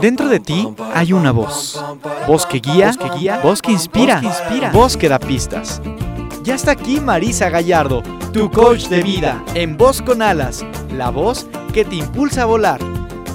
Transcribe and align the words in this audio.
Dentro 0.00 0.28
de 0.28 0.40
ti 0.40 0.68
hay 0.94 1.12
una 1.12 1.32
voz. 1.32 1.82
Voz 2.26 2.44
que 2.44 2.58
guía, 2.58 2.92
que 2.92 3.08
guía, 3.18 3.40
voz 3.42 3.62
que 3.62 3.72
inspira, 3.72 4.20
inspira, 4.22 4.70
voz 4.70 4.96
que 4.96 5.08
da 5.08 5.18
pistas. 5.18 5.80
Ya 6.42 6.54
está 6.54 6.72
aquí 6.72 7.00
Marisa 7.00 7.48
Gallardo, 7.48 8.02
tu 8.32 8.50
coach 8.50 8.88
de 8.88 9.02
vida, 9.02 9.42
en 9.54 9.76
Voz 9.76 10.02
con 10.02 10.22
Alas, 10.22 10.64
la 10.92 11.10
voz 11.10 11.46
que 11.72 11.84
te 11.84 11.96
impulsa 11.96 12.42
a 12.42 12.46
volar. 12.46 12.80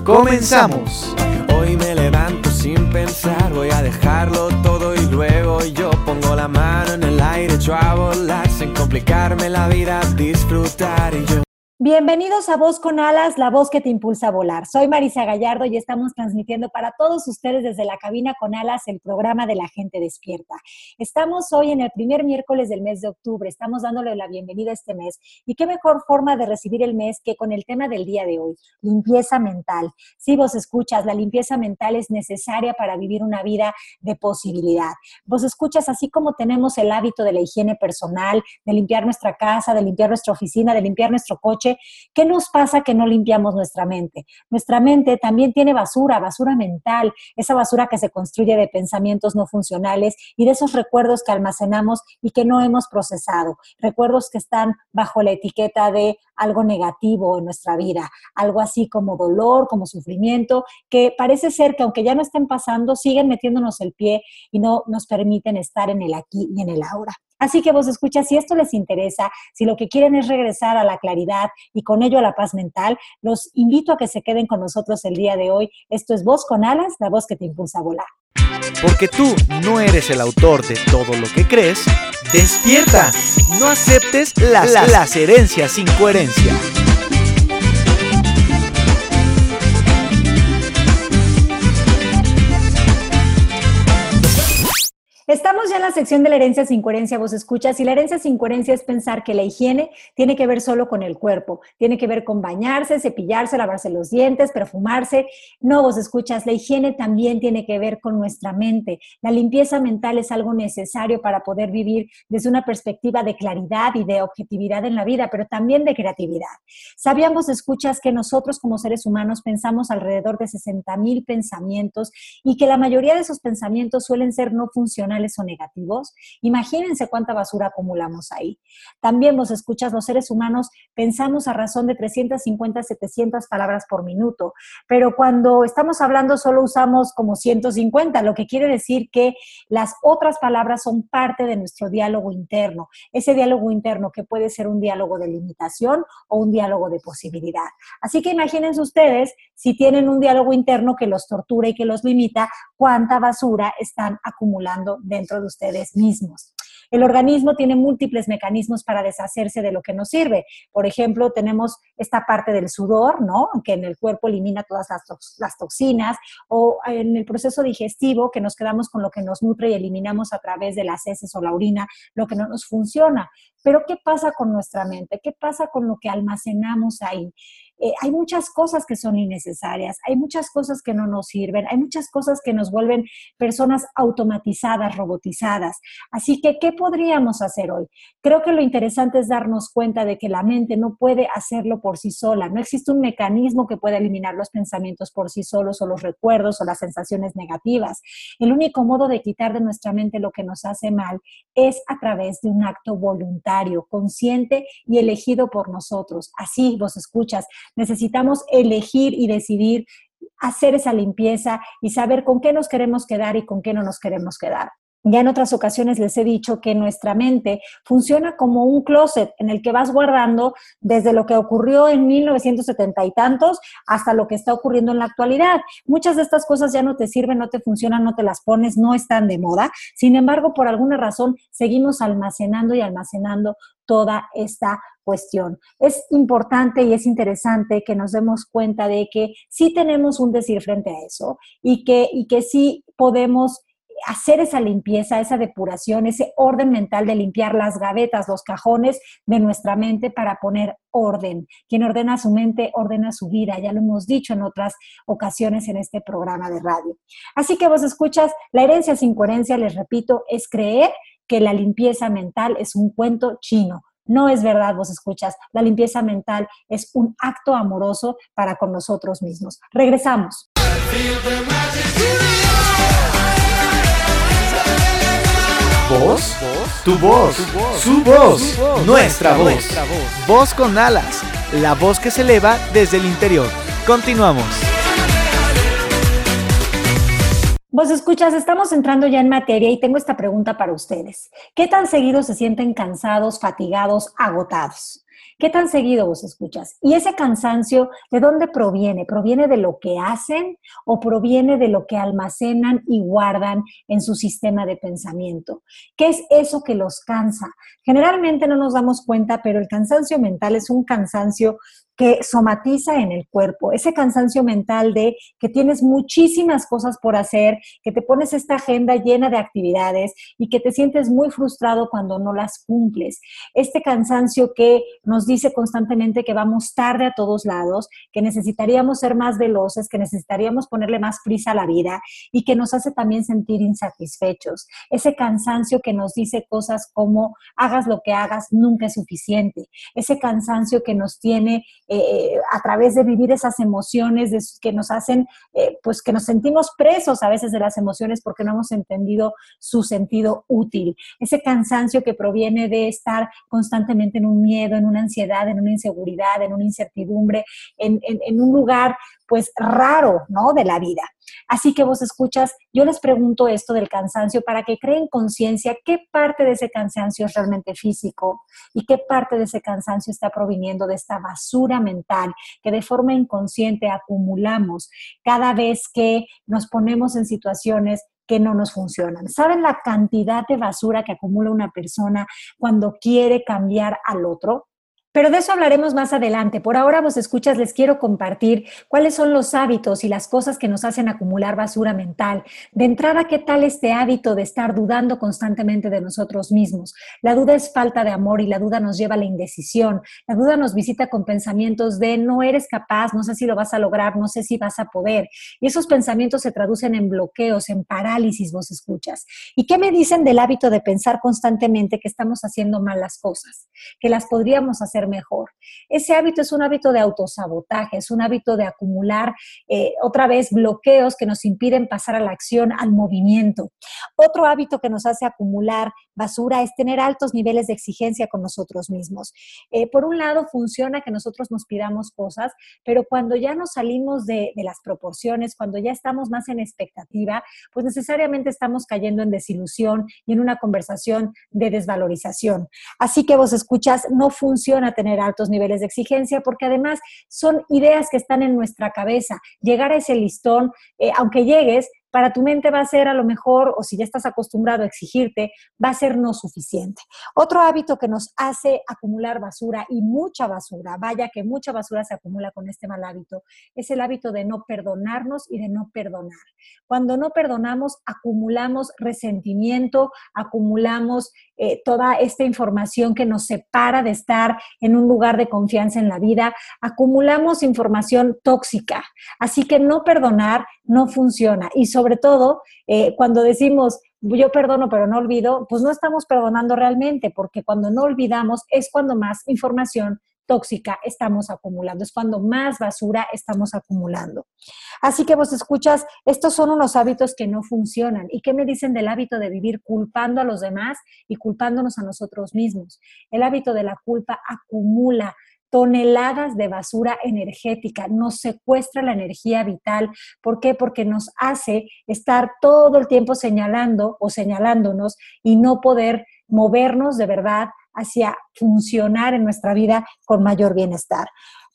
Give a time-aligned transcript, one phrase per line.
[0.03, 1.15] Comenzamos.
[1.57, 6.93] Hoy me levanto sin pensar, voy a dejarlo todo y luego yo pongo la mano
[6.93, 11.44] en el aire, echo a volar sin complicarme la vida, disfrutar y yo
[11.77, 14.65] Bienvenidos a Voz con Alas, la voz que te impulsa a volar.
[14.65, 19.01] Soy Marisa Gallardo y estamos transmitiendo para todos ustedes desde la cabina con Alas el
[19.01, 20.55] programa de la gente despierta.
[20.97, 24.73] Estamos hoy en el primer miércoles del mes de octubre, estamos dándole la bienvenida a
[24.73, 28.05] este mes y qué mejor forma de recibir el mes que con el tema del
[28.05, 29.91] día de hoy, limpieza mental.
[30.17, 34.93] Si vos escuchas, la limpieza mental es necesaria para vivir una vida de posibilidad.
[35.25, 39.73] Vos escuchas, así como tenemos el hábito de la higiene personal, de limpiar nuestra casa,
[39.73, 41.64] de limpiar nuestra oficina, de limpiar nuestro coche,
[42.13, 44.25] ¿qué nos pasa que no limpiamos nuestra mente?
[44.49, 49.47] Nuestra mente también tiene basura, basura mental, esa basura que se construye de pensamientos no
[49.47, 54.75] funcionales y de esos recuerdos que almacenamos y que no hemos procesado, recuerdos que están
[54.91, 60.65] bajo la etiqueta de algo negativo en nuestra vida, algo así como dolor, como sufrimiento,
[60.89, 64.21] que parece ser que aunque ya no estén pasando, siguen metiéndonos el pie
[64.51, 67.13] y no nos permiten estar en el aquí y en el ahora.
[67.37, 70.83] Así que vos escuchas, si esto les interesa, si lo que quieren es regresar a
[70.83, 74.47] la claridad y con ello a la paz mental, los invito a que se queden
[74.47, 75.69] con nosotros el día de hoy.
[75.89, 78.05] Esto es Voz con Alas, la voz que te impulsa a volar.
[78.81, 81.79] Porque tú no eres el autor de todo lo que crees,
[82.33, 83.11] despierta.
[83.59, 86.53] No aceptes las, las herencias sin coherencia.
[95.27, 98.19] Estamos ya en la sección de la herencia sin coherencia, vos escuchas, y la herencia
[98.19, 101.97] sin coherencia es pensar que la higiene tiene que ver solo con el cuerpo, tiene
[101.97, 105.25] que ver con bañarse, cepillarse, lavarse los dientes, perfumarse.
[105.59, 108.99] No, vos escuchas, la higiene también tiene que ver con nuestra mente.
[109.23, 114.03] La limpieza mental es algo necesario para poder vivir desde una perspectiva de claridad y
[114.03, 116.45] de objetividad en la vida, pero también de creatividad.
[116.97, 122.11] ¿Sabían vos escuchas que nosotros como seres humanos pensamos alrededor de 60 mil pensamientos
[122.43, 125.14] y que la mayoría de esos pensamientos suelen ser no funcionales?
[125.37, 128.59] O negativos, imagínense cuánta basura acumulamos ahí.
[128.99, 134.53] También vos escuchas, los seres humanos pensamos a razón de 350, 700 palabras por minuto,
[134.87, 139.33] pero cuando estamos hablando solo usamos como 150, lo que quiere decir que
[139.67, 144.67] las otras palabras son parte de nuestro diálogo interno, ese diálogo interno que puede ser
[144.67, 147.67] un diálogo de limitación o un diálogo de posibilidad.
[148.01, 152.03] Así que imagínense ustedes si tienen un diálogo interno que los tortura y que los
[152.03, 156.53] limita, cuánta basura están acumulando dentro de ustedes mismos.
[156.91, 160.45] El organismo tiene múltiples mecanismos para deshacerse de lo que nos sirve.
[160.71, 163.49] Por ejemplo, tenemos esta parte del sudor, ¿no?
[163.63, 164.87] Que en el cuerpo elimina todas
[165.37, 169.69] las, toxinas, o en el proceso digestivo, que nos quedamos con lo que nos nutre
[169.69, 173.29] y eliminamos a través de las heces o la orina, lo que no nos funciona.
[173.63, 175.19] Pero ¿qué pasa con nuestra mente?
[175.23, 177.33] ¿Qué pasa con lo que almacenamos ahí?
[177.79, 181.77] Eh, hay muchas cosas que son innecesarias, hay muchas cosas que no nos sirven, hay
[181.77, 183.05] muchas cosas que nos vuelven
[183.37, 185.79] personas automatizadas, robotizadas.
[186.11, 187.87] Así que, ¿qué podríamos hacer hoy?
[188.21, 191.97] Creo que lo interesante es darnos cuenta de que la mente no puede hacerlo por
[191.97, 195.87] sí sola, no existe un mecanismo que pueda eliminar los pensamientos por sí solos o
[195.87, 198.01] los recuerdos o las sensaciones negativas.
[198.39, 201.19] El único modo de quitar de nuestra mente lo que nos hace mal
[201.53, 206.31] es a través de un acto voluntario, consciente y elegido por nosotros.
[206.37, 209.85] Así vos escuchas, necesitamos elegir y decidir
[210.39, 213.99] hacer esa limpieza y saber con qué nos queremos quedar y con qué no nos
[213.99, 214.69] queremos quedar.
[215.07, 219.51] Ya en otras ocasiones les he dicho que nuestra mente funciona como un closet en
[219.51, 224.33] el que vas guardando desde lo que ocurrió en 1970 y tantos hasta lo que
[224.33, 225.61] está ocurriendo en la actualidad.
[225.85, 228.77] Muchas de estas cosas ya no te sirven, no te funcionan, no te las pones,
[228.77, 229.69] no están de moda.
[229.93, 235.59] Sin embargo, por alguna razón seguimos almacenando y almacenando toda esta cuestión.
[235.79, 240.61] Es importante y es interesante que nos demos cuenta de que sí tenemos un decir
[240.61, 243.61] frente a eso y que, y que sí podemos
[244.05, 249.39] hacer esa limpieza, esa depuración, ese orden mental de limpiar las gavetas, los cajones de
[249.39, 251.47] nuestra mente para poner orden.
[251.69, 253.57] Quien ordena su mente, ordena su vida.
[253.59, 254.75] Ya lo hemos dicho en otras
[255.05, 256.97] ocasiones en este programa de radio.
[257.35, 260.91] Así que vos escuchas, la herencia sin coherencia, les repito, es creer
[261.27, 263.81] que la limpieza mental es un cuento chino.
[264.05, 265.35] No es verdad, vos escuchas.
[265.51, 269.59] La limpieza mental es un acto amoroso para con nosotros mismos.
[269.71, 270.49] Regresamos.
[275.89, 276.35] ¿Vos?
[276.83, 277.35] Tu voz,
[277.79, 279.65] su voz, nuestra voz.
[280.27, 281.23] Voz con alas
[281.61, 283.47] la voz que se eleva desde el interior.
[283.85, 284.64] Continuamos.
[287.77, 291.29] Vos escuchas, estamos entrando ya en materia y tengo esta pregunta para ustedes.
[291.53, 295.05] ¿Qué tan seguido se sienten cansados, fatigados, agotados?
[295.37, 296.77] ¿Qué tan seguido vos escuchas?
[296.81, 299.03] Y ese cansancio, ¿de dónde proviene?
[299.05, 304.15] ¿Proviene de lo que hacen o proviene de lo que almacenan y guardan en su
[304.15, 305.63] sistema de pensamiento?
[305.97, 307.47] ¿Qué es eso que los cansa?
[307.83, 311.57] Generalmente no nos damos cuenta, pero el cansancio mental es un cansancio
[311.97, 317.59] que somatiza en el cuerpo, ese cansancio mental de que tienes muchísimas cosas por hacer,
[317.83, 322.19] que te pones esta agenda llena de actividades y que te sientes muy frustrado cuando
[322.19, 323.21] no las cumples.
[323.53, 329.15] Este cansancio que nos dice constantemente que vamos tarde a todos lados, que necesitaríamos ser
[329.15, 332.01] más veloces, que necesitaríamos ponerle más prisa a la vida
[332.31, 334.67] y que nos hace también sentir insatisfechos.
[334.89, 339.69] Ese cansancio que nos dice cosas como hagas lo que hagas, nunca es suficiente.
[339.93, 345.27] Ese cansancio que nos tiene eh, a través de vivir esas emociones que nos hacen,
[345.53, 349.33] eh, pues que nos sentimos presos a veces de las emociones porque no hemos entendido
[349.59, 350.95] su sentido útil.
[351.19, 355.71] Ese cansancio que proviene de estar constantemente en un miedo, en una ansiedad, en una
[355.71, 357.45] inseguridad, en una incertidumbre,
[357.77, 358.95] en, en un lugar
[359.27, 360.53] pues raro, ¿no?
[360.53, 361.03] De la vida.
[361.47, 365.99] Así que vos escuchas, yo les pregunto esto del cansancio para que creen conciencia qué
[366.11, 368.41] parte de ese cansancio es realmente físico
[368.73, 373.13] y qué parte de ese cansancio está proviniendo de esta basura mental que de forma
[373.13, 374.89] inconsciente acumulamos
[375.23, 379.27] cada vez que nos ponemos en situaciones que no nos funcionan.
[379.29, 382.25] ¿Saben la cantidad de basura que acumula una persona
[382.57, 384.67] cuando quiere cambiar al otro?
[385.15, 386.59] Pero de eso hablaremos más adelante.
[386.59, 390.67] Por ahora, vos escuchas, les quiero compartir cuáles son los hábitos y las cosas que
[390.67, 392.43] nos hacen acumular basura mental.
[392.73, 396.93] De entrada, ¿qué tal este hábito de estar dudando constantemente de nosotros mismos?
[397.21, 400.01] La duda es falta de amor y la duda nos lleva a la indecisión.
[400.27, 403.73] La duda nos visita con pensamientos de no eres capaz, no sé si lo vas
[403.73, 405.29] a lograr, no sé si vas a poder.
[405.61, 409.25] Y esos pensamientos se traducen en bloqueos, en parálisis, vos escuchas.
[409.55, 413.69] ¿Y qué me dicen del hábito de pensar constantemente que estamos haciendo mal las cosas?
[414.01, 415.51] Que las podríamos hacer mejor.
[415.89, 419.33] Ese hábito es un hábito de autosabotaje, es un hábito de acumular
[419.67, 423.71] eh, otra vez bloqueos que nos impiden pasar a la acción, al movimiento.
[424.15, 428.89] Otro hábito que nos hace acumular basura es tener altos niveles de exigencia con nosotros
[428.89, 429.33] mismos.
[429.71, 432.53] Eh, por un lado, funciona que nosotros nos pidamos cosas,
[432.83, 437.43] pero cuando ya nos salimos de, de las proporciones, cuando ya estamos más en expectativa,
[437.73, 442.67] pues necesariamente estamos cayendo en desilusión y en una conversación de desvalorización.
[442.99, 446.99] Así que vos escuchas, no funciona tener altos niveles de exigencia, porque además
[447.29, 449.39] son ideas que están en nuestra cabeza.
[449.61, 453.25] Llegar a ese listón, eh, aunque llegues, para tu mente va a ser a lo
[453.25, 455.51] mejor, o si ya estás acostumbrado a exigirte,
[455.83, 457.01] va a ser no suficiente.
[457.35, 462.13] Otro hábito que nos hace acumular basura y mucha basura, vaya que mucha basura se
[462.13, 463.43] acumula con este mal hábito,
[463.75, 466.39] es el hábito de no perdonarnos y de no perdonar.
[466.87, 474.57] Cuando no perdonamos, acumulamos resentimiento, acumulamos eh, toda esta información que nos separa de estar
[474.79, 479.03] en un lugar de confianza en la vida, acumulamos información tóxica.
[479.37, 481.69] Así que no perdonar no funciona.
[481.73, 486.75] Y sobre todo, eh, cuando decimos, yo perdono pero no olvido, pues no estamos perdonando
[486.75, 492.77] realmente, porque cuando no olvidamos es cuando más información tóxica estamos acumulando, es cuando más
[492.77, 494.45] basura estamos acumulando.
[495.01, 498.27] Así que vos escuchas, estos son unos hábitos que no funcionan.
[498.29, 502.03] ¿Y qué me dicen del hábito de vivir culpando a los demás y culpándonos a
[502.03, 502.99] nosotros mismos?
[503.31, 505.35] El hábito de la culpa acumula
[505.75, 510.09] toneladas de basura energética, nos secuestra la energía vital.
[510.41, 510.73] ¿Por qué?
[510.73, 517.25] Porque nos hace estar todo el tiempo señalando o señalándonos y no poder movernos de
[517.25, 521.27] verdad hacia funcionar en nuestra vida con mayor bienestar.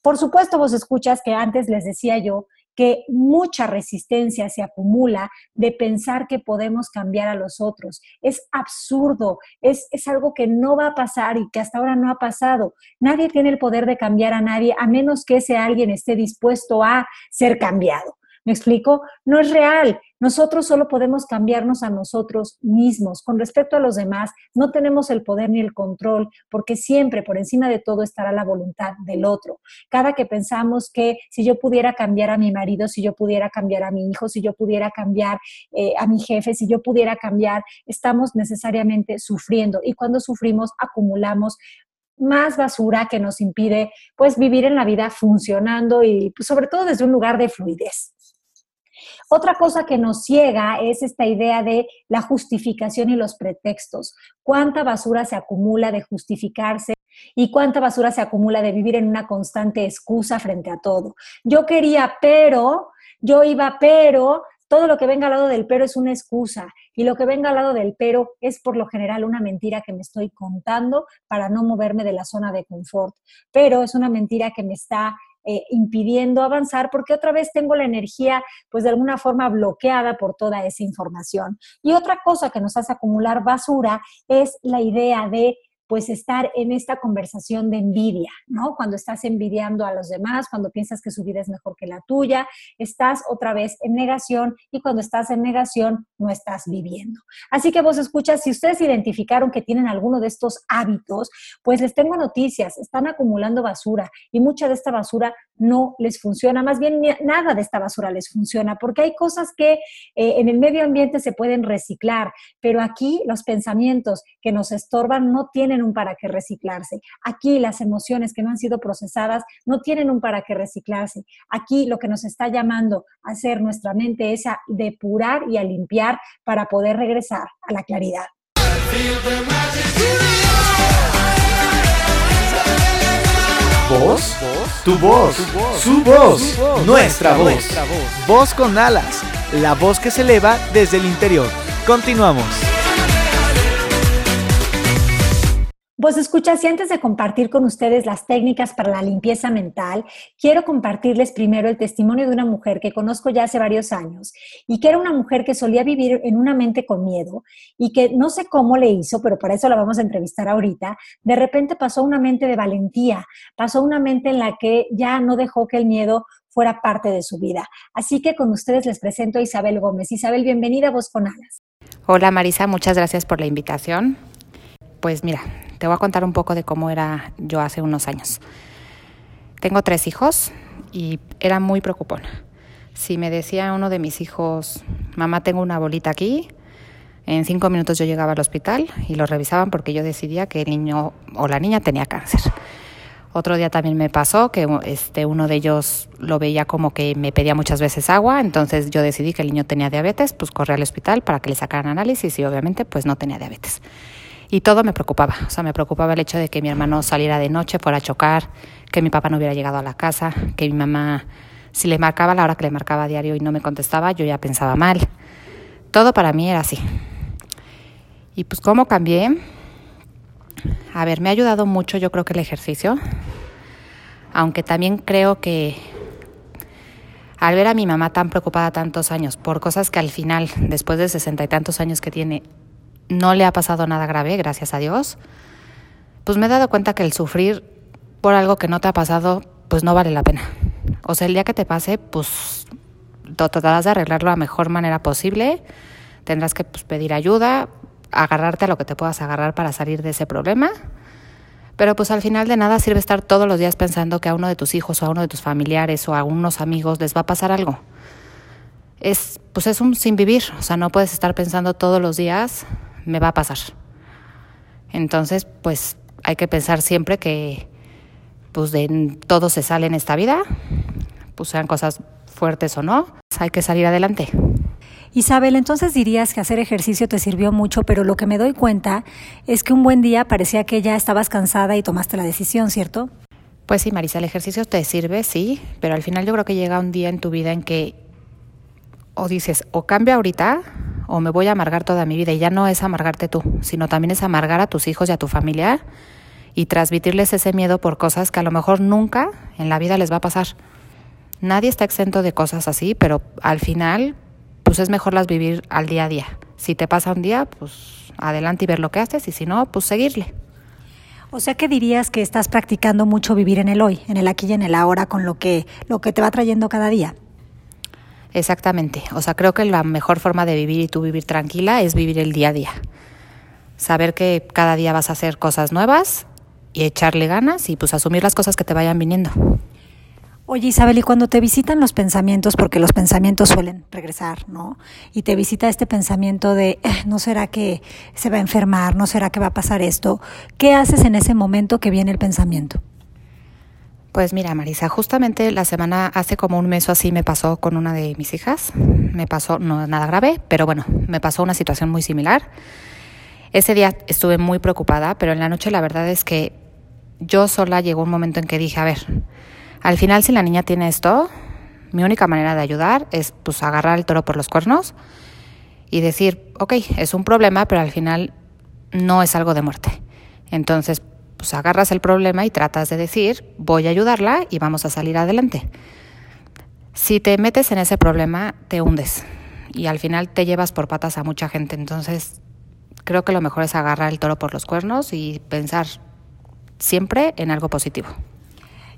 [0.03, 5.73] Por supuesto, vos escuchas que antes les decía yo que mucha resistencia se acumula de
[5.73, 8.01] pensar que podemos cambiar a los otros.
[8.23, 12.11] Es absurdo, es, es, algo que no va a pasar y que hasta ahora no
[12.11, 12.75] ha pasado.
[13.01, 16.83] Nadie tiene el poder de cambiar a nadie a menos que ese alguien esté dispuesto
[16.83, 18.20] a ser cambiado.
[18.51, 19.03] ¿Me explico?
[19.25, 20.01] No es real.
[20.19, 23.23] Nosotros solo podemos cambiarnos a nosotros mismos.
[23.23, 27.39] Con respecto a los demás, no tenemos el poder ni el control, porque siempre por
[27.39, 29.61] encima de todo estará la voluntad del otro.
[29.89, 33.85] Cada que pensamos que si yo pudiera cambiar a mi marido, si yo pudiera cambiar
[33.85, 35.39] a mi hijo, si yo pudiera cambiar
[35.71, 39.79] eh, a mi jefe, si yo pudiera cambiar, estamos necesariamente sufriendo.
[39.81, 41.57] Y cuando sufrimos, acumulamos
[42.21, 46.85] más basura que nos impide pues vivir en la vida funcionando y pues, sobre todo
[46.85, 48.15] desde un lugar de fluidez.
[49.29, 54.15] Otra cosa que nos ciega es esta idea de la justificación y los pretextos.
[54.43, 56.95] ¿Cuánta basura se acumula de justificarse?
[57.35, 61.17] y cuánta basura se acumula de vivir en una constante excusa frente a todo.
[61.45, 65.97] Yo quería, pero, yo iba, pero, todo lo que venga al lado del pero es
[65.97, 69.41] una excusa y lo que venga al lado del pero es por lo general una
[69.41, 73.17] mentira que me estoy contando para no moverme de la zona de confort.
[73.51, 77.85] Pero es una mentira que me está eh, impidiendo avanzar porque otra vez tengo la
[77.85, 81.59] energía pues de alguna forma bloqueada por toda esa información.
[81.83, 85.57] Y otra cosa que nos hace acumular basura es la idea de
[85.91, 88.77] pues estar en esta conversación de envidia, ¿no?
[88.77, 92.01] Cuando estás envidiando a los demás, cuando piensas que su vida es mejor que la
[92.07, 92.47] tuya,
[92.79, 97.19] estás otra vez en negación y cuando estás en negación no estás viviendo.
[97.51, 101.29] Así que vos escuchas, si ustedes identificaron que tienen alguno de estos hábitos,
[101.65, 106.63] pues les tengo noticias, están acumulando basura y mucha de esta basura no les funciona,
[106.63, 109.81] más bien nada de esta basura les funciona, porque hay cosas que eh,
[110.15, 115.51] en el medio ambiente se pueden reciclar, pero aquí los pensamientos que nos estorban no
[115.53, 117.01] tienen un para qué reciclarse.
[117.25, 121.25] Aquí las emociones que no han sido procesadas no tienen un para qué reciclarse.
[121.49, 125.65] Aquí lo que nos está llamando a hacer nuestra mente es a depurar y a
[125.65, 128.27] limpiar para poder regresar a la claridad.
[133.91, 134.37] ¿Voz?
[134.85, 135.37] Tu voz,
[135.81, 137.69] su voz, nuestra voz.
[138.27, 139.23] Voz con alas,
[139.53, 141.49] la voz que se eleva desde el interior.
[141.87, 142.70] Continuamos.
[146.03, 150.07] Vos escuchas y antes de compartir con ustedes las técnicas para la limpieza mental,
[150.41, 154.33] quiero compartirles primero el testimonio de una mujer que conozco ya hace varios años
[154.67, 157.45] y que era una mujer que solía vivir en una mente con miedo
[157.77, 160.97] y que no sé cómo le hizo, pero para eso la vamos a entrevistar ahorita,
[161.23, 165.37] de repente pasó una mente de valentía, pasó una mente en la que ya no
[165.37, 167.69] dejó que el miedo fuera parte de su vida.
[167.93, 170.11] Así que con ustedes les presento a Isabel Gómez.
[170.13, 171.61] Isabel, bienvenida a Voz con Alas.
[172.07, 174.30] Hola Marisa, muchas gracias por la invitación.
[175.01, 175.41] Pues mira,
[175.79, 178.41] te voy a contar un poco de cómo era yo hace unos años.
[179.61, 180.53] Tengo tres hijos
[180.93, 182.29] y era muy preocupona.
[182.95, 184.85] Si me decía uno de mis hijos,
[185.17, 186.49] mamá, tengo una bolita aquí,
[187.27, 190.71] en cinco minutos yo llegaba al hospital y lo revisaban porque yo decidía que el
[190.71, 192.41] niño o la niña tenía cáncer.
[193.33, 197.31] Otro día también me pasó que este, uno de ellos lo veía como que me
[197.31, 200.83] pedía muchas veces agua, entonces yo decidí que el niño tenía diabetes, pues corrí al
[200.83, 203.81] hospital para que le sacaran análisis y obviamente pues no tenía diabetes.
[204.51, 207.39] Y todo me preocupaba, o sea, me preocupaba el hecho de que mi hermano saliera
[207.39, 208.49] de noche, fuera a chocar,
[208.91, 211.25] que mi papá no hubiera llegado a la casa, que mi mamá,
[211.71, 214.25] si le marcaba la hora que le marcaba a diario y no me contestaba, yo
[214.25, 215.09] ya pensaba mal.
[215.93, 216.79] Todo para mí era así.
[218.35, 219.39] Y pues cómo cambié.
[220.95, 222.99] A ver, me ha ayudado mucho yo creo que el ejercicio,
[224.33, 225.77] aunque también creo que
[227.39, 230.99] al ver a mi mamá tan preocupada tantos años por cosas que al final, después
[230.99, 232.43] de sesenta y tantos años que tiene,
[233.11, 235.19] no le ha pasado nada grave, gracias a Dios,
[236.25, 237.63] pues me he dado cuenta que el sufrir
[238.21, 240.43] por algo que no te ha pasado, pues no vale la pena.
[241.07, 242.67] O sea, el día que te pase, pues
[243.37, 245.63] tratarás de arreglarlo de la mejor manera posible,
[246.25, 247.69] tendrás que pues, pedir ayuda,
[248.13, 250.71] agarrarte a lo que te puedas agarrar para salir de ese problema.
[251.77, 254.49] Pero pues al final de nada sirve estar todos los días pensando que a uno
[254.49, 257.23] de tus hijos o a uno de tus familiares o a unos amigos les va
[257.23, 257.79] a pasar algo.
[259.01, 262.67] Es, pues es un sin vivir, o sea, no puedes estar pensando todos los días
[263.05, 263.59] me va a pasar.
[264.93, 267.69] Entonces, pues hay que pensar siempre que
[268.53, 270.43] pues de todo se sale en esta vida,
[271.35, 273.07] pues sean cosas fuertes o no,
[273.39, 274.29] hay que salir adelante.
[275.13, 279.05] Isabel, entonces dirías que hacer ejercicio te sirvió mucho, pero lo que me doy cuenta
[279.47, 283.11] es que un buen día parecía que ya estabas cansada y tomaste la decisión, ¿cierto?
[283.67, 286.79] Pues sí, Marisa, el ejercicio te sirve, sí, pero al final yo creo que llega
[286.79, 287.95] un día en tu vida en que
[289.15, 290.63] o dices, o cambia ahorita
[291.11, 292.33] o me voy a amargar toda mi vida.
[292.33, 295.17] Y ya no es amargarte tú, sino también es amargar a tus hijos y a
[295.17, 295.81] tu familia
[296.55, 300.13] y transmitirles ese miedo por cosas que a lo mejor nunca en la vida les
[300.13, 300.47] va a pasar.
[301.41, 304.15] Nadie está exento de cosas así, pero al final,
[304.63, 306.27] pues es mejor las vivir al día a día.
[306.57, 309.67] Si te pasa un día, pues adelante y ver lo que haces, y si no,
[309.67, 310.35] pues seguirle.
[311.33, 314.47] O sea que dirías que estás practicando mucho vivir en el hoy, en el aquí
[314.47, 317.15] y en el ahora, con lo que, lo que te va trayendo cada día.
[318.33, 319.03] Exactamente.
[319.15, 322.19] O sea, creo que la mejor forma de vivir y tú vivir tranquila es vivir
[322.19, 322.71] el día a día.
[323.77, 326.27] Saber que cada día vas a hacer cosas nuevas
[326.73, 329.31] y echarle ganas y pues asumir las cosas que te vayan viniendo.
[330.53, 334.79] Oye Isabel, y cuando te visitan los pensamientos, porque los pensamientos suelen regresar, ¿no?
[335.13, 337.83] Y te visita este pensamiento de, eh, ¿no será que
[338.15, 338.97] se va a enfermar?
[338.97, 340.21] ¿No será que va a pasar esto?
[340.59, 342.83] ¿Qué haces en ese momento que viene el pensamiento?
[344.13, 347.77] Pues mira, Marisa, justamente la semana, hace como un mes o así, me pasó con
[347.77, 348.73] una de mis hijas.
[348.75, 352.51] Me pasó, no nada grave, pero bueno, me pasó una situación muy similar.
[353.53, 356.53] Ese día estuve muy preocupada, pero en la noche la verdad es que
[357.21, 358.99] yo sola llegó un momento en que dije, a ver,
[359.81, 361.31] al final si la niña tiene esto,
[361.93, 364.95] mi única manera de ayudar es pues agarrar el toro por los cuernos
[365.89, 368.33] y decir, ok, es un problema, pero al final
[368.91, 370.03] no es algo de muerte.
[370.51, 371.01] Entonces,
[371.41, 375.17] pues agarras el problema y tratas de decir, voy a ayudarla y vamos a salir
[375.17, 375.71] adelante.
[376.93, 379.25] Si te metes en ese problema, te hundes
[379.73, 381.77] y al final te llevas por patas a mucha gente.
[381.77, 382.43] Entonces,
[383.05, 385.87] creo que lo mejor es agarrar el toro por los cuernos y pensar
[386.79, 388.09] siempre en algo positivo.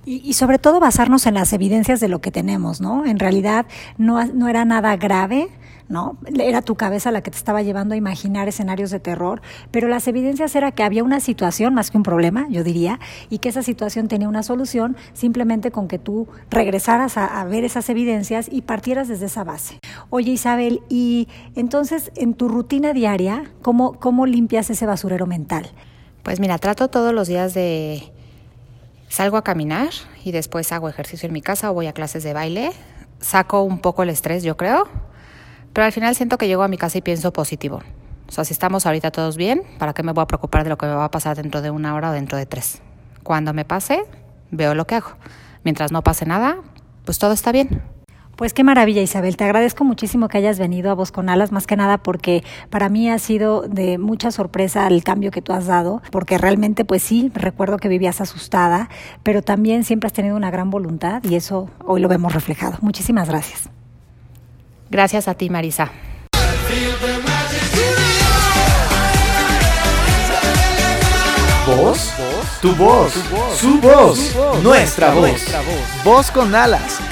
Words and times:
Y, 0.05 0.33
sobre 0.33 0.59
todo 0.59 0.81
basarnos 0.81 1.27
en 1.27 1.35
las 1.35 1.53
evidencias 1.53 2.01
de 2.01 2.09
lo 2.09 2.21
que 2.21 2.33
tenemos, 2.33 2.81
¿no? 2.81 3.07
En 3.07 3.21
realidad 3.21 3.67
no, 3.99 4.25
no 4.27 4.49
era 4.49 4.65
nada 4.65 4.97
grave, 4.97 5.49
¿no? 5.89 6.17
Era 6.27 6.61
tu 6.61 6.75
cabeza 6.75 7.13
la 7.13 7.23
que 7.23 7.31
te 7.31 7.37
estaba 7.37 7.63
llevando 7.63 7.95
a 7.95 7.97
imaginar 7.97 8.49
escenarios 8.49 8.91
de 8.91 8.99
terror, 8.99 9.43
pero 9.71 9.87
las 9.87 10.09
evidencias 10.09 10.57
era 10.57 10.73
que 10.73 10.83
había 10.83 11.05
una 11.05 11.21
situación 11.21 11.75
más 11.75 11.93
que 11.93 11.99
un 11.99 12.03
problema, 12.03 12.49
yo 12.51 12.65
diría, 12.65 12.99
y 13.31 13.39
que 13.39 13.51
esa 13.51 13.63
situación 13.63 14.09
tenía 14.09 14.29
una 14.29 14.43
solución 14.43 14.97
simplemente 15.13 15.71
con 15.71 15.87
que 15.87 16.01
tú 16.01 16.27
regresaras 16.51 17.17
a, 17.17 17.41
a 17.41 17.45
ver 17.45 17.65
esas 17.65 17.89
evidencias 17.89 18.49
y 18.51 18.63
partieras 18.63 19.07
desde 19.07 19.27
esa 19.27 19.45
base. 19.45 19.79
Oye 20.11 20.33
Isabel, 20.33 20.83
y 20.89 21.29
entonces 21.55 22.11
en 22.17 22.35
tu 22.35 22.49
rutina 22.49 22.93
diaria, 22.93 23.45
¿cómo, 23.63 23.93
cómo 24.01 24.27
limpias 24.27 24.69
ese 24.71 24.87
basurero 24.87 25.27
mental? 25.27 25.71
Pues 26.25 26.41
mira, 26.41 26.59
trato 26.59 26.89
todos 26.89 27.15
los 27.15 27.29
días 27.29 27.55
de 27.55 28.13
Salgo 29.13 29.37
a 29.37 29.45
caminar 29.45 29.91
y 30.25 30.33
después 30.33 30.73
hago 30.73 30.89
ejercicio 30.89 31.27
en 31.27 31.35
mi 31.35 31.43
casa 31.43 31.71
o 31.71 31.75
voy 31.75 31.87
a 31.87 31.93
clases 31.93 32.23
de 32.23 32.33
baile. 32.33 32.73
Saco 33.21 33.61
un 33.61 33.79
poco 33.79 34.05
el 34.05 34.09
estrés, 34.09 34.43
yo 34.43 34.57
creo, 34.57 34.89
pero 35.75 35.85
al 35.85 35.93
final 35.93 36.15
siento 36.15 36.39
que 36.39 36.49
llego 36.49 36.63
a 36.63 36.69
mi 36.69 36.79
casa 36.79 36.97
y 36.97 37.03
pienso 37.03 37.31
positivo. 37.31 37.83
O 38.27 38.33
sea, 38.33 38.47
si 38.47 38.55
estamos 38.55 38.87
ahorita 38.87 39.11
todos 39.11 39.37
bien, 39.37 39.65
¿para 39.79 39.93
qué 39.93 40.03
me 40.03 40.13
voy 40.13 40.23
a 40.23 40.27
preocupar 40.27 40.65
de 40.65 40.71
lo 40.71 40.79
que 40.79 40.87
me 40.87 40.95
va 40.95 41.05
a 41.05 41.11
pasar 41.11 41.37
dentro 41.37 41.61
de 41.61 41.71
una 41.71 41.95
hora 41.95 42.09
o 42.09 42.13
dentro 42.15 42.39
de 42.39 42.47
tres? 42.47 42.81
Cuando 43.23 43.53
me 43.53 43.67
pase, 43.67 44.03
veo 44.51 44.75
lo 44.75 44.87
que 44.87 44.95
hago. 44.95 45.11
Mientras 45.63 45.93
no 45.93 46.01
pase 46.03 46.25
nada, 46.25 46.57
pues 47.05 47.19
todo 47.19 47.33
está 47.33 47.53
bien. 47.53 47.92
Pues 48.37 48.55
qué 48.55 48.65
maravilla, 48.65 49.03
Isabel. 49.03 49.37
Te 49.37 49.45
agradezco 49.45 49.85
muchísimo 49.85 50.29
que 50.29 50.39
hayas 50.39 50.59
venido 50.59 50.91
a 50.91 50.95
Voz 50.95 51.13
con 51.13 51.29
Alas, 51.29 51.53
más 51.53 51.67
que 51.67 51.77
nada 51.77 51.99
porque 51.99 52.43
para 52.71 52.89
mí 52.89 53.11
ha 53.11 53.19
sido 53.19 53.63
de 53.63 53.99
mucha 53.99 54.31
sorpresa 54.31 54.87
el 54.87 55.05
cambio 55.05 55.31
que 55.31 55.43
tú 55.43 55.53
has 55.53 55.67
dado, 55.67 56.01
porque 56.11 56.39
realmente, 56.39 56.85
pues 56.85 57.03
sí, 57.03 57.31
recuerdo 57.35 57.77
que 57.77 57.89
vivías 57.89 58.21
asustada, 58.21 58.89
pero 59.23 59.43
también 59.43 59.85
siempre 59.85 60.07
has 60.07 60.13
tenido 60.13 60.35
una 60.35 60.51
gran 60.51 60.71
voluntad 60.71 61.23
y 61.25 61.35
eso 61.35 61.69
hoy 61.85 62.01
lo 62.01 62.09
vemos 62.09 62.33
reflejado. 62.33 62.79
Muchísimas 62.81 63.29
gracias. 63.29 63.69
Gracias 64.91 65.29
a 65.29 65.35
ti, 65.35 65.51
Marisa. 65.51 65.91
¿Voz? 71.67 72.13
Tu 72.61 72.75
voz, 72.75 73.13
su 73.57 73.81
voz, 73.81 74.37
nuestra 74.63 75.15
voz. 75.15 75.45
Voz 76.05 76.31
con 76.31 76.55
alas 76.55 77.12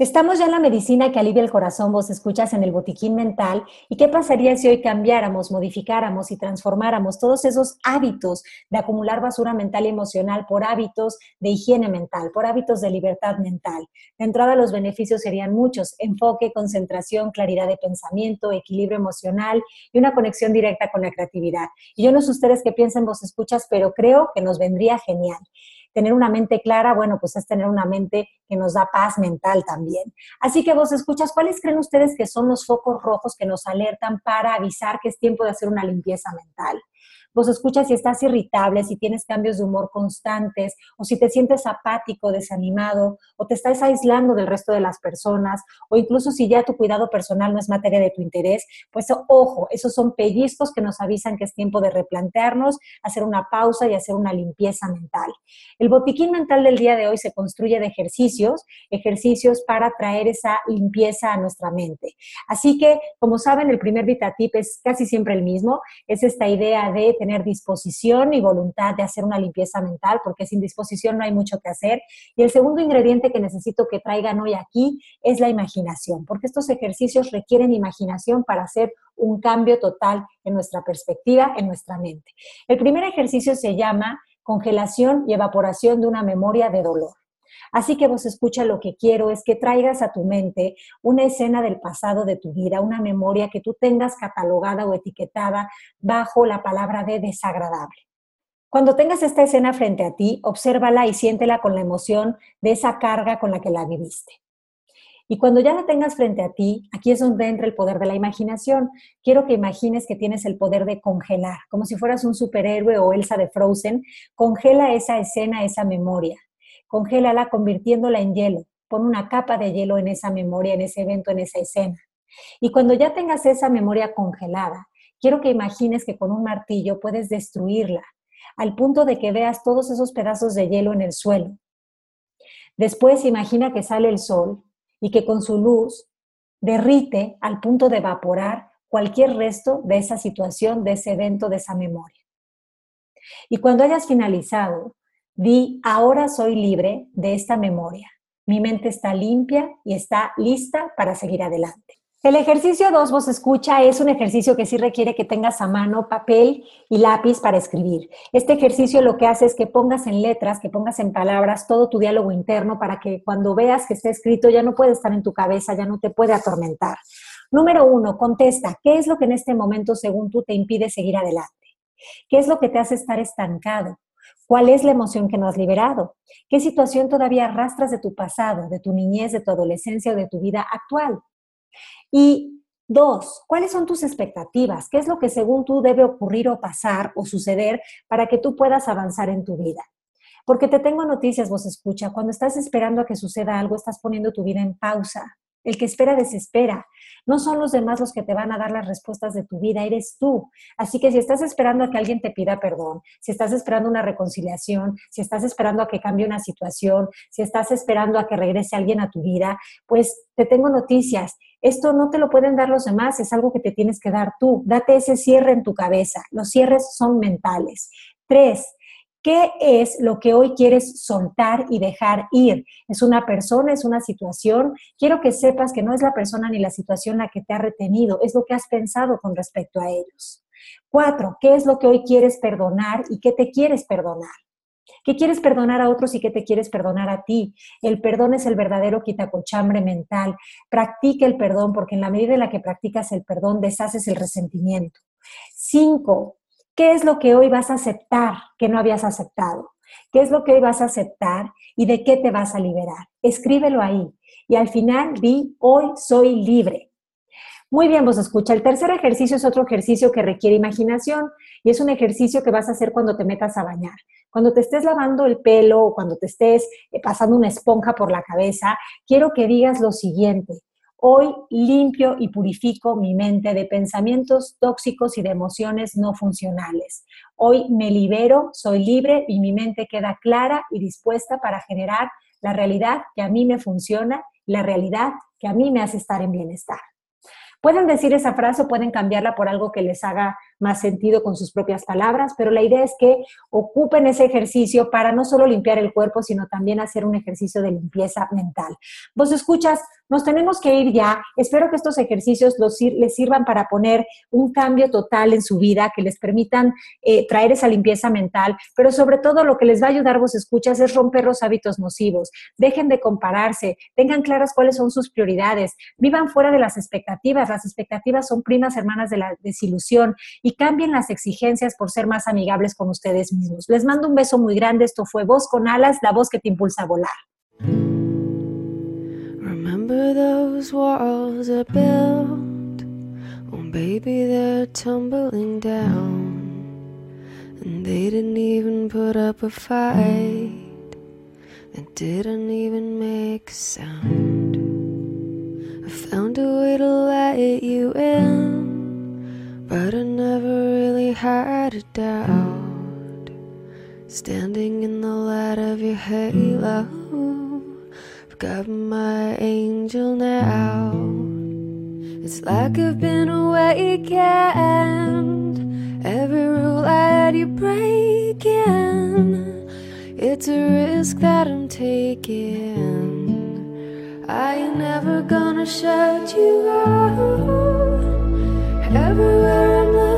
Estamos 0.00 0.38
ya 0.38 0.44
en 0.44 0.52
la 0.52 0.60
medicina 0.60 1.10
que 1.10 1.18
alivia 1.18 1.42
el 1.42 1.50
corazón, 1.50 1.90
vos 1.90 2.08
escuchas 2.08 2.52
en 2.52 2.62
el 2.62 2.70
botiquín 2.70 3.16
mental. 3.16 3.64
¿Y 3.88 3.96
qué 3.96 4.06
pasaría 4.06 4.56
si 4.56 4.68
hoy 4.68 4.80
cambiáramos, 4.80 5.50
modificáramos 5.50 6.30
y 6.30 6.36
transformáramos 6.36 7.18
todos 7.18 7.44
esos 7.44 7.80
hábitos 7.82 8.44
de 8.70 8.78
acumular 8.78 9.20
basura 9.20 9.54
mental 9.54 9.86
y 9.86 9.88
emocional 9.88 10.46
por 10.48 10.62
hábitos 10.62 11.18
de 11.40 11.48
higiene 11.48 11.88
mental, 11.88 12.30
por 12.32 12.46
hábitos 12.46 12.80
de 12.80 12.90
libertad 12.90 13.38
mental? 13.38 13.88
De 14.16 14.24
entrada, 14.24 14.54
los 14.54 14.70
beneficios 14.70 15.20
serían 15.20 15.52
muchos: 15.52 15.96
enfoque, 15.98 16.52
concentración, 16.52 17.32
claridad 17.32 17.66
de 17.66 17.76
pensamiento, 17.76 18.52
equilibrio 18.52 18.98
emocional 18.98 19.64
y 19.92 19.98
una 19.98 20.14
conexión 20.14 20.52
directa 20.52 20.92
con 20.92 21.02
la 21.02 21.10
creatividad. 21.10 21.66
Y 21.96 22.04
yo 22.04 22.12
no 22.12 22.22
sé 22.22 22.30
ustedes 22.30 22.62
qué 22.62 22.70
piensan, 22.70 23.04
vos 23.04 23.24
escuchas, 23.24 23.66
pero 23.68 23.92
creo 23.94 24.30
que 24.32 24.42
nos 24.42 24.60
vendría 24.60 25.00
genial 25.00 25.40
tener 25.92 26.12
una 26.12 26.28
mente 26.28 26.60
clara, 26.60 26.94
bueno, 26.94 27.18
pues 27.20 27.36
es 27.36 27.46
tener 27.46 27.66
una 27.66 27.84
mente 27.84 28.28
que 28.48 28.56
nos 28.56 28.74
da 28.74 28.88
paz 28.92 29.18
mental 29.18 29.64
también. 29.66 30.12
Así 30.40 30.64
que 30.64 30.74
vos 30.74 30.92
escuchas, 30.92 31.32
¿cuáles 31.32 31.60
creen 31.60 31.78
ustedes 31.78 32.14
que 32.16 32.26
son 32.26 32.48
los 32.48 32.66
focos 32.66 33.02
rojos 33.02 33.34
que 33.36 33.46
nos 33.46 33.66
alertan 33.66 34.20
para 34.20 34.54
avisar 34.54 34.98
que 35.02 35.08
es 35.08 35.18
tiempo 35.18 35.44
de 35.44 35.50
hacer 35.50 35.68
una 35.68 35.84
limpieza 35.84 36.30
mental? 36.32 36.80
Vos 37.34 37.48
escuchas 37.48 37.88
si 37.88 37.94
estás 37.94 38.22
irritable, 38.22 38.84
si 38.84 38.96
tienes 38.96 39.24
cambios 39.24 39.58
de 39.58 39.64
humor 39.64 39.90
constantes, 39.92 40.74
o 40.96 41.04
si 41.04 41.18
te 41.18 41.30
sientes 41.30 41.66
apático, 41.66 42.32
desanimado, 42.32 43.18
o 43.36 43.46
te 43.46 43.54
estás 43.54 43.82
aislando 43.82 44.34
del 44.34 44.46
resto 44.46 44.72
de 44.72 44.80
las 44.80 44.98
personas, 44.98 45.62
o 45.88 45.96
incluso 45.96 46.30
si 46.30 46.48
ya 46.48 46.62
tu 46.62 46.76
cuidado 46.76 47.08
personal 47.10 47.52
no 47.52 47.58
es 47.58 47.68
materia 47.68 48.00
de 48.00 48.10
tu 48.10 48.22
interés, 48.22 48.66
pues 48.90 49.06
ojo, 49.28 49.68
esos 49.70 49.94
son 49.94 50.14
pellizcos 50.14 50.72
que 50.72 50.80
nos 50.80 51.00
avisan 51.00 51.36
que 51.36 51.44
es 51.44 51.54
tiempo 51.54 51.80
de 51.80 51.90
replantearnos, 51.90 52.78
hacer 53.02 53.22
una 53.22 53.48
pausa 53.50 53.88
y 53.88 53.94
hacer 53.94 54.14
una 54.14 54.32
limpieza 54.32 54.88
mental. 54.88 55.32
El 55.78 55.88
botiquín 55.88 56.30
mental 56.30 56.64
del 56.64 56.76
día 56.76 56.96
de 56.96 57.08
hoy 57.08 57.18
se 57.18 57.32
construye 57.32 57.78
de 57.80 57.86
ejercicios, 57.86 58.64
ejercicios 58.90 59.62
para 59.66 59.92
traer 59.98 60.28
esa 60.28 60.60
limpieza 60.66 61.32
a 61.32 61.36
nuestra 61.36 61.70
mente. 61.70 62.14
Así 62.46 62.78
que, 62.78 63.00
como 63.18 63.38
saben, 63.38 63.70
el 63.70 63.78
primer 63.78 64.04
VitaTip 64.04 64.54
es 64.56 64.80
casi 64.82 65.06
siempre 65.06 65.34
el 65.34 65.42
mismo, 65.42 65.80
es 66.06 66.22
esta 66.22 66.48
idea 66.48 66.90
de 66.92 67.16
tener 67.18 67.44
disposición 67.44 68.32
y 68.32 68.40
voluntad 68.40 68.94
de 68.94 69.02
hacer 69.02 69.24
una 69.24 69.38
limpieza 69.38 69.80
mental, 69.80 70.20
porque 70.24 70.46
sin 70.46 70.60
disposición 70.60 71.18
no 71.18 71.24
hay 71.24 71.32
mucho 71.32 71.58
que 71.60 71.68
hacer. 71.68 72.00
Y 72.36 72.42
el 72.42 72.50
segundo 72.50 72.80
ingrediente 72.80 73.30
que 73.30 73.40
necesito 73.40 73.86
que 73.90 74.00
traigan 74.00 74.40
hoy 74.40 74.54
aquí 74.54 75.00
es 75.22 75.40
la 75.40 75.48
imaginación, 75.48 76.24
porque 76.24 76.46
estos 76.46 76.70
ejercicios 76.70 77.30
requieren 77.30 77.72
imaginación 77.72 78.44
para 78.44 78.62
hacer 78.62 78.92
un 79.16 79.40
cambio 79.40 79.78
total 79.78 80.24
en 80.44 80.54
nuestra 80.54 80.82
perspectiva, 80.82 81.54
en 81.56 81.66
nuestra 81.66 81.98
mente. 81.98 82.32
El 82.68 82.78
primer 82.78 83.04
ejercicio 83.04 83.54
se 83.56 83.76
llama 83.76 84.20
congelación 84.42 85.24
y 85.26 85.34
evaporación 85.34 86.00
de 86.00 86.06
una 86.06 86.22
memoria 86.22 86.70
de 86.70 86.82
dolor. 86.82 87.12
Así 87.72 87.96
que 87.96 88.08
vos 88.08 88.26
escucha, 88.26 88.64
lo 88.64 88.80
que 88.80 88.96
quiero 88.96 89.30
es 89.30 89.42
que 89.44 89.56
traigas 89.56 90.02
a 90.02 90.12
tu 90.12 90.24
mente 90.24 90.76
una 91.02 91.24
escena 91.24 91.62
del 91.62 91.80
pasado 91.80 92.24
de 92.24 92.36
tu 92.36 92.52
vida, 92.52 92.80
una 92.80 93.00
memoria 93.00 93.48
que 93.48 93.60
tú 93.60 93.76
tengas 93.78 94.16
catalogada 94.16 94.86
o 94.86 94.94
etiquetada 94.94 95.70
bajo 95.98 96.46
la 96.46 96.62
palabra 96.62 97.04
de 97.04 97.20
desagradable. 97.20 97.98
Cuando 98.70 98.96
tengas 98.96 99.22
esta 99.22 99.42
escena 99.42 99.72
frente 99.72 100.04
a 100.04 100.14
ti, 100.14 100.40
obsérvala 100.42 101.06
y 101.06 101.14
siéntela 101.14 101.60
con 101.60 101.74
la 101.74 101.80
emoción 101.80 102.36
de 102.60 102.72
esa 102.72 102.98
carga 102.98 103.38
con 103.38 103.50
la 103.50 103.60
que 103.60 103.70
la 103.70 103.86
viviste. 103.86 104.32
Y 105.30 105.36
cuando 105.36 105.60
ya 105.60 105.74
la 105.74 105.84
tengas 105.84 106.16
frente 106.16 106.42
a 106.42 106.52
ti, 106.52 106.88
aquí 106.92 107.10
es 107.10 107.20
donde 107.20 107.48
entra 107.48 107.66
el 107.66 107.74
poder 107.74 107.98
de 107.98 108.06
la 108.06 108.14
imaginación. 108.14 108.90
Quiero 109.22 109.46
que 109.46 109.52
imagines 109.52 110.06
que 110.06 110.16
tienes 110.16 110.46
el 110.46 110.56
poder 110.56 110.86
de 110.86 111.02
congelar, 111.02 111.58
como 111.70 111.84
si 111.84 111.96
fueras 111.96 112.24
un 112.24 112.34
superhéroe 112.34 112.98
o 112.98 113.12
Elsa 113.12 113.36
de 113.36 113.48
Frozen. 113.48 114.04
Congela 114.34 114.94
esa 114.94 115.18
escena, 115.18 115.64
esa 115.64 115.84
memoria 115.84 116.38
congélala 116.88 117.48
convirtiéndola 117.48 118.20
en 118.20 118.34
hielo. 118.34 118.64
Pon 118.88 119.06
una 119.06 119.28
capa 119.28 119.58
de 119.58 119.72
hielo 119.72 119.98
en 119.98 120.08
esa 120.08 120.30
memoria, 120.30 120.74
en 120.74 120.80
ese 120.80 121.02
evento, 121.02 121.30
en 121.30 121.38
esa 121.40 121.60
escena. 121.60 121.98
Y 122.60 122.72
cuando 122.72 122.94
ya 122.94 123.14
tengas 123.14 123.46
esa 123.46 123.68
memoria 123.68 124.14
congelada, 124.14 124.88
quiero 125.20 125.40
que 125.40 125.50
imagines 125.50 126.04
que 126.04 126.16
con 126.16 126.32
un 126.32 126.42
martillo 126.42 126.98
puedes 127.00 127.28
destruirla, 127.28 128.02
al 128.56 128.74
punto 128.74 129.04
de 129.04 129.18
que 129.18 129.32
veas 129.32 129.62
todos 129.62 129.90
esos 129.90 130.12
pedazos 130.12 130.54
de 130.54 130.68
hielo 130.68 130.92
en 130.92 131.02
el 131.02 131.12
suelo. 131.12 131.56
Después 132.76 133.24
imagina 133.24 133.72
que 133.72 133.82
sale 133.82 134.08
el 134.08 134.18
sol 134.18 134.62
y 135.00 135.10
que 135.10 135.24
con 135.24 135.42
su 135.42 135.58
luz 135.58 136.08
derrite 136.60 137.36
al 137.40 137.60
punto 137.60 137.88
de 137.88 137.98
evaporar 137.98 138.70
cualquier 138.88 139.36
resto 139.36 139.82
de 139.84 139.98
esa 139.98 140.16
situación, 140.16 140.82
de 140.82 140.92
ese 140.92 141.12
evento, 141.12 141.48
de 141.48 141.56
esa 141.56 141.74
memoria. 141.74 142.24
Y 143.48 143.58
cuando 143.58 143.84
hayas 143.84 144.06
finalizado, 144.06 144.94
Di, 145.40 145.80
ahora 145.84 146.28
soy 146.28 146.56
libre 146.56 147.06
de 147.12 147.32
esta 147.32 147.56
memoria. 147.56 148.10
Mi 148.44 148.58
mente 148.58 148.88
está 148.88 149.14
limpia 149.14 149.70
y 149.84 149.94
está 149.94 150.32
lista 150.36 150.92
para 150.96 151.14
seguir 151.14 151.44
adelante. 151.44 151.94
El 152.24 152.34
ejercicio 152.34 152.90
2, 152.90 153.12
vos 153.12 153.28
escucha, 153.28 153.84
es 153.84 154.00
un 154.00 154.08
ejercicio 154.08 154.56
que 154.56 154.66
sí 154.66 154.78
requiere 154.78 155.14
que 155.14 155.24
tengas 155.24 155.60
a 155.60 155.68
mano 155.68 156.08
papel 156.08 156.64
y 156.88 156.98
lápiz 156.98 157.38
para 157.38 157.56
escribir. 157.56 158.10
Este 158.32 158.54
ejercicio 158.54 159.00
lo 159.00 159.16
que 159.16 159.28
hace 159.28 159.46
es 159.46 159.54
que 159.54 159.68
pongas 159.68 160.08
en 160.08 160.22
letras, 160.22 160.58
que 160.58 160.70
pongas 160.70 160.98
en 160.98 161.12
palabras 161.12 161.68
todo 161.68 161.88
tu 161.88 162.00
diálogo 162.00 162.32
interno 162.32 162.80
para 162.80 162.98
que 162.98 163.22
cuando 163.22 163.54
veas 163.54 163.86
que 163.86 163.94
está 163.94 164.10
escrito 164.10 164.50
ya 164.50 164.64
no 164.64 164.74
puede 164.74 164.90
estar 164.90 165.12
en 165.12 165.22
tu 165.22 165.32
cabeza, 165.32 165.76
ya 165.76 165.86
no 165.86 166.00
te 166.00 166.10
puede 166.10 166.32
atormentar. 166.32 166.98
Número 167.52 167.84
uno, 167.84 168.18
contesta, 168.18 168.76
¿qué 168.82 168.98
es 168.98 169.06
lo 169.06 169.18
que 169.18 169.26
en 169.26 169.32
este 169.32 169.54
momento, 169.54 169.94
según 169.94 170.32
tú, 170.32 170.42
te 170.42 170.52
impide 170.54 170.90
seguir 170.90 171.16
adelante? 171.16 171.54
¿Qué 172.28 172.38
es 172.38 172.48
lo 172.48 172.58
que 172.58 172.70
te 172.70 172.80
hace 172.80 172.96
estar 172.96 173.20
estancado? 173.20 173.98
¿Cuál 174.48 174.70
es 174.70 174.82
la 174.82 174.92
emoción 174.92 175.28
que 175.28 175.36
no 175.36 175.46
has 175.46 175.58
liberado? 175.58 176.16
¿Qué 176.48 176.58
situación 176.58 177.10
todavía 177.10 177.44
arrastras 177.44 177.90
de 177.90 177.98
tu 177.98 178.14
pasado, 178.14 178.70
de 178.70 178.80
tu 178.80 178.94
niñez, 178.94 179.32
de 179.32 179.40
tu 179.40 179.50
adolescencia 179.50 180.12
o 180.12 180.16
de 180.16 180.26
tu 180.26 180.40
vida 180.40 180.66
actual? 180.72 181.18
Y 182.10 182.64
dos, 182.88 183.42
¿cuáles 183.46 183.72
son 183.72 183.84
tus 183.84 184.02
expectativas? 184.02 184.88
¿Qué 184.88 184.96
es 184.96 185.06
lo 185.06 185.18
que 185.18 185.28
según 185.28 185.66
tú 185.66 185.82
debe 185.82 186.02
ocurrir 186.02 186.48
o 186.48 186.60
pasar 186.60 187.12
o 187.14 187.26
suceder 187.26 187.82
para 188.08 188.26
que 188.26 188.38
tú 188.38 188.56
puedas 188.56 188.88
avanzar 188.88 189.28
en 189.28 189.44
tu 189.44 189.58
vida? 189.58 189.82
Porque 190.46 190.66
te 190.66 190.78
tengo 190.78 191.04
noticias, 191.04 191.50
vos 191.50 191.66
escucha, 191.66 192.10
cuando 192.14 192.30
estás 192.30 192.56
esperando 192.56 193.02
a 193.02 193.06
que 193.06 193.16
suceda 193.16 193.58
algo, 193.58 193.76
estás 193.76 194.00
poniendo 194.00 194.32
tu 194.32 194.44
vida 194.44 194.62
en 194.62 194.78
pausa. 194.78 195.36
El 195.64 195.76
que 195.76 195.84
espera 195.84 196.14
desespera. 196.14 196.86
No 197.26 197.38
son 197.38 197.58
los 197.58 197.72
demás 197.72 198.00
los 198.00 198.12
que 198.12 198.22
te 198.22 198.32
van 198.32 198.52
a 198.52 198.58
dar 198.58 198.70
las 198.70 198.86
respuestas 198.86 199.34
de 199.34 199.44
tu 199.44 199.60
vida, 199.60 199.84
eres 199.84 200.16
tú. 200.18 200.50
Así 200.76 200.98
que 200.98 201.12
si 201.12 201.18
estás 201.18 201.42
esperando 201.42 201.84
a 201.84 201.90
que 201.90 201.98
alguien 201.98 202.20
te 202.20 202.30
pida 202.30 202.58
perdón, 202.58 203.00
si 203.20 203.32
estás 203.32 203.52
esperando 203.52 203.88
una 203.88 204.02
reconciliación, 204.02 204.96
si 205.10 205.20
estás 205.20 205.44
esperando 205.44 205.82
a 205.82 205.88
que 205.88 206.00
cambie 206.00 206.24
una 206.24 206.38
situación, 206.38 207.08
si 207.30 207.42
estás 207.42 207.70
esperando 207.70 208.18
a 208.18 208.26
que 208.26 208.36
regrese 208.36 208.76
alguien 208.76 209.00
a 209.00 209.10
tu 209.10 209.22
vida, 209.22 209.58
pues 209.86 210.26
te 210.36 210.46
tengo 210.46 210.68
noticias. 210.68 211.36
Esto 211.60 211.92
no 211.92 212.08
te 212.08 212.18
lo 212.18 212.30
pueden 212.30 212.56
dar 212.56 212.68
los 212.68 212.84
demás, 212.84 213.18
es 213.20 213.32
algo 213.32 213.52
que 213.52 213.60
te 213.60 213.72
tienes 213.72 213.98
que 214.00 214.10
dar 214.10 214.32
tú. 214.38 214.62
Date 214.64 214.96
ese 214.96 215.16
cierre 215.16 215.52
en 215.52 215.64
tu 215.64 215.74
cabeza. 215.74 216.22
Los 216.30 216.50
cierres 216.50 216.94
son 216.96 217.18
mentales. 217.18 217.90
Tres, 218.26 218.64
¿Qué 219.28 219.52
es 219.60 220.00
lo 220.00 220.20
que 220.20 220.32
hoy 220.32 220.54
quieres 220.54 221.02
soltar 221.02 221.66
y 221.68 221.80
dejar 221.80 222.28
ir? 222.32 222.64
¿Es 222.88 223.02
una 223.02 223.26
persona? 223.26 223.74
¿Es 223.74 223.84
una 223.84 224.00
situación? 224.00 224.72
Quiero 224.96 225.20
que 225.20 225.32
sepas 225.32 225.74
que 225.74 225.82
no 225.82 225.92
es 225.92 226.00
la 226.00 226.14
persona 226.14 226.48
ni 226.48 226.58
la 226.58 226.70
situación 226.70 227.18
la 227.18 227.28
que 227.28 227.42
te 227.42 227.52
ha 227.52 227.58
retenido, 227.58 228.20
es 228.22 228.34
lo 228.34 228.46
que 228.46 228.54
has 228.54 228.66
pensado 228.70 229.20
con 229.20 229.36
respecto 229.36 229.80
a 229.80 229.90
ellos. 229.90 230.46
Cuatro, 230.88 231.36
¿qué 231.42 231.54
es 231.56 231.66
lo 231.66 231.78
que 231.78 231.86
hoy 231.86 232.04
quieres 232.04 232.38
perdonar 232.38 233.04
y 233.10 233.20
qué 233.20 233.32
te 233.32 233.50
quieres 233.50 233.84
perdonar? 233.84 234.30
¿Qué 235.04 235.14
quieres 235.14 235.40
perdonar 235.40 235.82
a 235.82 235.90
otros 235.90 236.14
y 236.14 236.20
qué 236.20 236.30
te 236.30 236.44
quieres 236.44 236.70
perdonar 236.70 237.10
a 237.10 237.22
ti? 237.24 237.54
El 237.82 238.00
perdón 238.00 238.32
es 238.32 238.46
el 238.46 238.54
verdadero 238.54 239.02
quitacochambre 239.02 239.82
mental. 239.82 240.36
Practica 240.70 241.26
el 241.26 241.36
perdón 241.36 241.74
porque 241.74 241.96
en 241.96 242.00
la 242.00 242.08
medida 242.08 242.32
en 242.32 242.40
la 242.40 242.48
que 242.48 242.60
practicas 242.60 243.12
el 243.12 243.24
perdón 243.24 243.60
deshaces 243.60 244.08
el 244.08 244.16
resentimiento. 244.16 245.00
Cinco, 245.54 246.38
¿qué 246.78 246.92
es 246.92 247.04
lo 247.04 247.18
que 247.18 247.34
hoy 247.34 247.48
vas 247.48 247.70
a 247.70 247.74
aceptar 247.74 248.34
que 248.56 248.68
no 248.68 248.78
habías 248.78 249.02
aceptado? 249.02 249.72
¿Qué 250.12 250.20
es 250.20 250.30
lo 250.30 250.44
que 250.44 250.52
hoy 250.52 250.60
vas 250.60 250.80
a 250.80 250.84
aceptar 250.84 251.52
y 251.74 251.86
de 251.86 252.04
qué 252.04 252.18
te 252.18 252.30
vas 252.30 252.54
a 252.54 252.60
liberar? 252.60 253.08
Escríbelo 253.20 253.82
ahí. 253.82 254.08
Y 254.46 254.54
al 254.54 254.68
final 254.68 255.14
di, 255.14 255.56
hoy 255.58 255.90
soy 255.96 256.36
libre. 256.36 256.92
Muy 257.68 257.88
bien, 257.88 258.04
vos 258.04 258.16
escucha. 258.16 258.54
El 258.54 258.62
tercer 258.62 258.90
ejercicio 258.90 259.36
es 259.36 259.44
otro 259.44 259.64
ejercicio 259.66 260.12
que 260.12 260.22
requiere 260.22 260.54
imaginación 260.54 261.28
y 261.64 261.70
es 261.70 261.80
un 261.80 261.88
ejercicio 261.88 262.44
que 262.44 262.52
vas 262.52 262.68
a 262.68 262.72
hacer 262.72 262.92
cuando 262.92 263.16
te 263.16 263.24
metas 263.24 263.56
a 263.56 263.64
bañar. 263.64 263.96
Cuando 264.30 264.52
te 264.52 264.60
estés 264.60 264.84
lavando 264.84 265.26
el 265.26 265.38
pelo 265.38 265.84
o 265.84 265.94
cuando 265.94 266.16
te 266.16 266.26
estés 266.26 266.68
eh, 266.92 267.00
pasando 267.02 267.34
una 267.34 267.48
esponja 267.48 267.94
por 267.96 268.12
la 268.12 268.22
cabeza, 268.22 268.78
quiero 269.04 269.32
que 269.34 269.48
digas 269.48 269.80
lo 269.80 269.90
siguiente. 269.90 270.60
Hoy 271.00 271.32
limpio 271.50 272.16
y 272.18 272.26
purifico 272.26 272.96
mi 272.96 273.14
mente 273.14 273.54
de 273.54 273.66
pensamientos 273.66 274.56
tóxicos 274.58 275.16
y 275.16 275.22
de 275.22 275.30
emociones 275.30 275.96
no 275.96 276.12
funcionales. 276.12 277.04
Hoy 277.36 277.68
me 277.70 277.92
libero, 277.92 278.50
soy 278.52 278.84
libre 278.84 279.24
y 279.28 279.38
mi 279.38 279.52
mente 279.52 279.86
queda 279.88 280.18
clara 280.20 280.66
y 280.72 280.80
dispuesta 280.80 281.38
para 281.38 281.60
generar 281.60 282.10
la 282.40 282.52
realidad 282.52 283.02
que 283.14 283.22
a 283.22 283.28
mí 283.28 283.44
me 283.44 283.60
funciona, 283.60 284.24
la 284.44 284.64
realidad 284.64 285.12
que 285.38 285.46
a 285.46 285.52
mí 285.52 285.70
me 285.70 285.82
hace 285.82 285.98
estar 285.98 286.20
en 286.20 286.32
bienestar. 286.32 286.80
Pueden 287.60 287.86
decir 287.86 288.12
esa 288.12 288.34
frase 288.34 288.62
o 288.62 288.68
pueden 288.68 288.90
cambiarla 288.90 289.36
por 289.36 289.48
algo 289.48 289.70
que 289.70 289.82
les 289.82 290.02
haga 290.02 290.36
más 290.58 290.80
sentido 290.80 291.22
con 291.22 291.36
sus 291.36 291.52
propias 291.52 291.84
palabras, 291.84 292.34
pero 292.36 292.50
la 292.50 292.62
idea 292.62 292.82
es 292.84 292.94
que 292.98 293.16
ocupen 293.50 294.06
ese 294.06 294.24
ejercicio 294.24 294.90
para 294.90 295.12
no 295.12 295.24
solo 295.24 295.46
limpiar 295.46 295.78
el 295.78 295.92
cuerpo, 295.92 296.22
sino 296.22 296.46
también 296.46 296.80
hacer 296.80 297.04
un 297.04 297.14
ejercicio 297.14 297.62
de 297.62 297.72
limpieza 297.72 298.28
mental. 298.32 298.76
Vos 299.14 299.32
escuchas, 299.32 299.80
nos 300.08 300.24
tenemos 300.24 300.60
que 300.60 300.74
ir 300.74 300.92
ya. 300.92 301.22
Espero 301.36 301.68
que 301.70 301.76
estos 301.76 301.98
ejercicios 301.98 302.54
les 302.80 303.14
sirvan 303.14 303.44
para 303.44 303.66
poner 303.68 304.06
un 304.30 304.52
cambio 304.52 304.90
total 304.90 305.32
en 305.32 305.42
su 305.42 305.58
vida, 305.58 305.92
que 305.94 306.02
les 306.02 306.18
permitan 306.18 306.72
eh, 307.02 307.26
traer 307.26 307.52
esa 307.52 307.68
limpieza 307.68 308.08
mental, 308.10 308.56
pero 308.74 308.90
sobre 308.90 309.18
todo 309.18 309.44
lo 309.44 309.58
que 309.58 309.66
les 309.66 309.82
va 309.82 309.88
a 309.88 309.90
ayudar, 309.90 310.18
vos 310.18 310.34
escuchas, 310.34 310.80
es 310.80 310.94
romper 310.94 311.24
los 311.24 311.42
hábitos 311.42 311.78
nocivos. 311.78 312.30
Dejen 312.56 312.88
de 312.88 313.00
compararse, 313.00 313.76
tengan 313.94 314.22
claras 314.22 314.52
cuáles 314.54 314.76
son 314.76 314.90
sus 314.90 315.10
prioridades, 315.10 315.74
vivan 315.98 316.28
fuera 316.28 316.50
de 316.50 316.58
las 316.58 316.76
expectativas. 316.76 317.48
Las 317.48 317.64
expectativas 317.64 318.28
son 318.28 318.42
primas 318.42 318.76
hermanas 318.76 319.10
de 319.10 319.18
la 319.18 319.36
desilusión 319.40 320.14
y 320.42 320.47
cambien 320.54 320.92
las 320.92 321.10
exigencias 321.10 321.74
por 321.76 321.90
ser 321.90 322.06
más 322.06 322.28
amigables 322.28 322.74
con 322.74 322.88
ustedes 322.88 323.32
mismos. 323.32 323.66
Les 323.68 323.84
mando 323.84 324.08
un 324.08 324.14
beso 324.14 324.38
muy 324.38 324.54
grande. 324.54 324.84
Esto 324.84 325.04
fue 325.04 325.24
Voz 325.24 325.48
con 325.48 325.68
Alas, 325.68 325.98
la 326.02 326.12
voz 326.12 326.28
que 326.28 326.38
te 326.38 326.48
impulsa 326.48 326.82
a 326.82 326.86
volar. 326.86 327.10
Remember 329.40 330.14
those 330.14 330.72
walls 330.72 331.48
I 331.48 331.64
built? 331.72 332.84
Oh, 333.52 333.62
baby, 333.70 334.26
they're 334.26 334.66
tumbling 334.66 335.60
down. 335.60 336.38
And 337.64 337.84
they 337.84 338.10
didn't 338.10 338.36
even 338.36 338.88
put 338.88 339.16
up 339.16 339.42
a 339.42 339.50
fight. 339.50 340.68
It 341.74 341.94
didn't 341.94 342.50
even 342.50 342.98
make 342.98 343.50
a 343.50 343.54
sound. 343.54 344.56
I 345.84 345.90
found 345.90 346.38
a 346.38 346.42
way 346.42 346.76
to 346.76 346.86
let 346.86 347.38
you 347.62 347.92
in. 347.92 348.57
Had 351.44 351.74
a 351.74 351.82
doubt. 351.92 353.30
Standing 354.06 354.82
in 354.82 355.00
the 355.00 355.08
light 355.08 355.58
of 355.58 355.80
your 355.80 355.94
halo, 355.94 356.86
I've 358.30 358.38
got 358.38 358.66
my 358.68 359.36
angel 359.36 360.16
now. 360.16 360.92
It's 362.24 362.40
like 362.42 362.78
I've 362.78 362.98
been 362.98 363.28
awakened. 363.28 364.06
Every 366.06 366.46
rule 366.46 366.84
I 366.84 367.08
had 367.08 367.36
you 367.36 367.46
breaking. 367.46 369.28
It's 370.16 370.48
a 370.48 370.58
risk 370.58 371.18
that 371.18 371.46
I'm 371.46 371.68
taking. 371.68 373.08
I 374.28 374.56
ain't 374.56 374.76
never 374.76 375.22
gonna 375.22 375.66
shut 375.66 376.34
you 376.34 376.68
out. 376.68 377.68
Everywhere 378.94 379.80
I'm 379.80 379.92
looking 379.92 380.17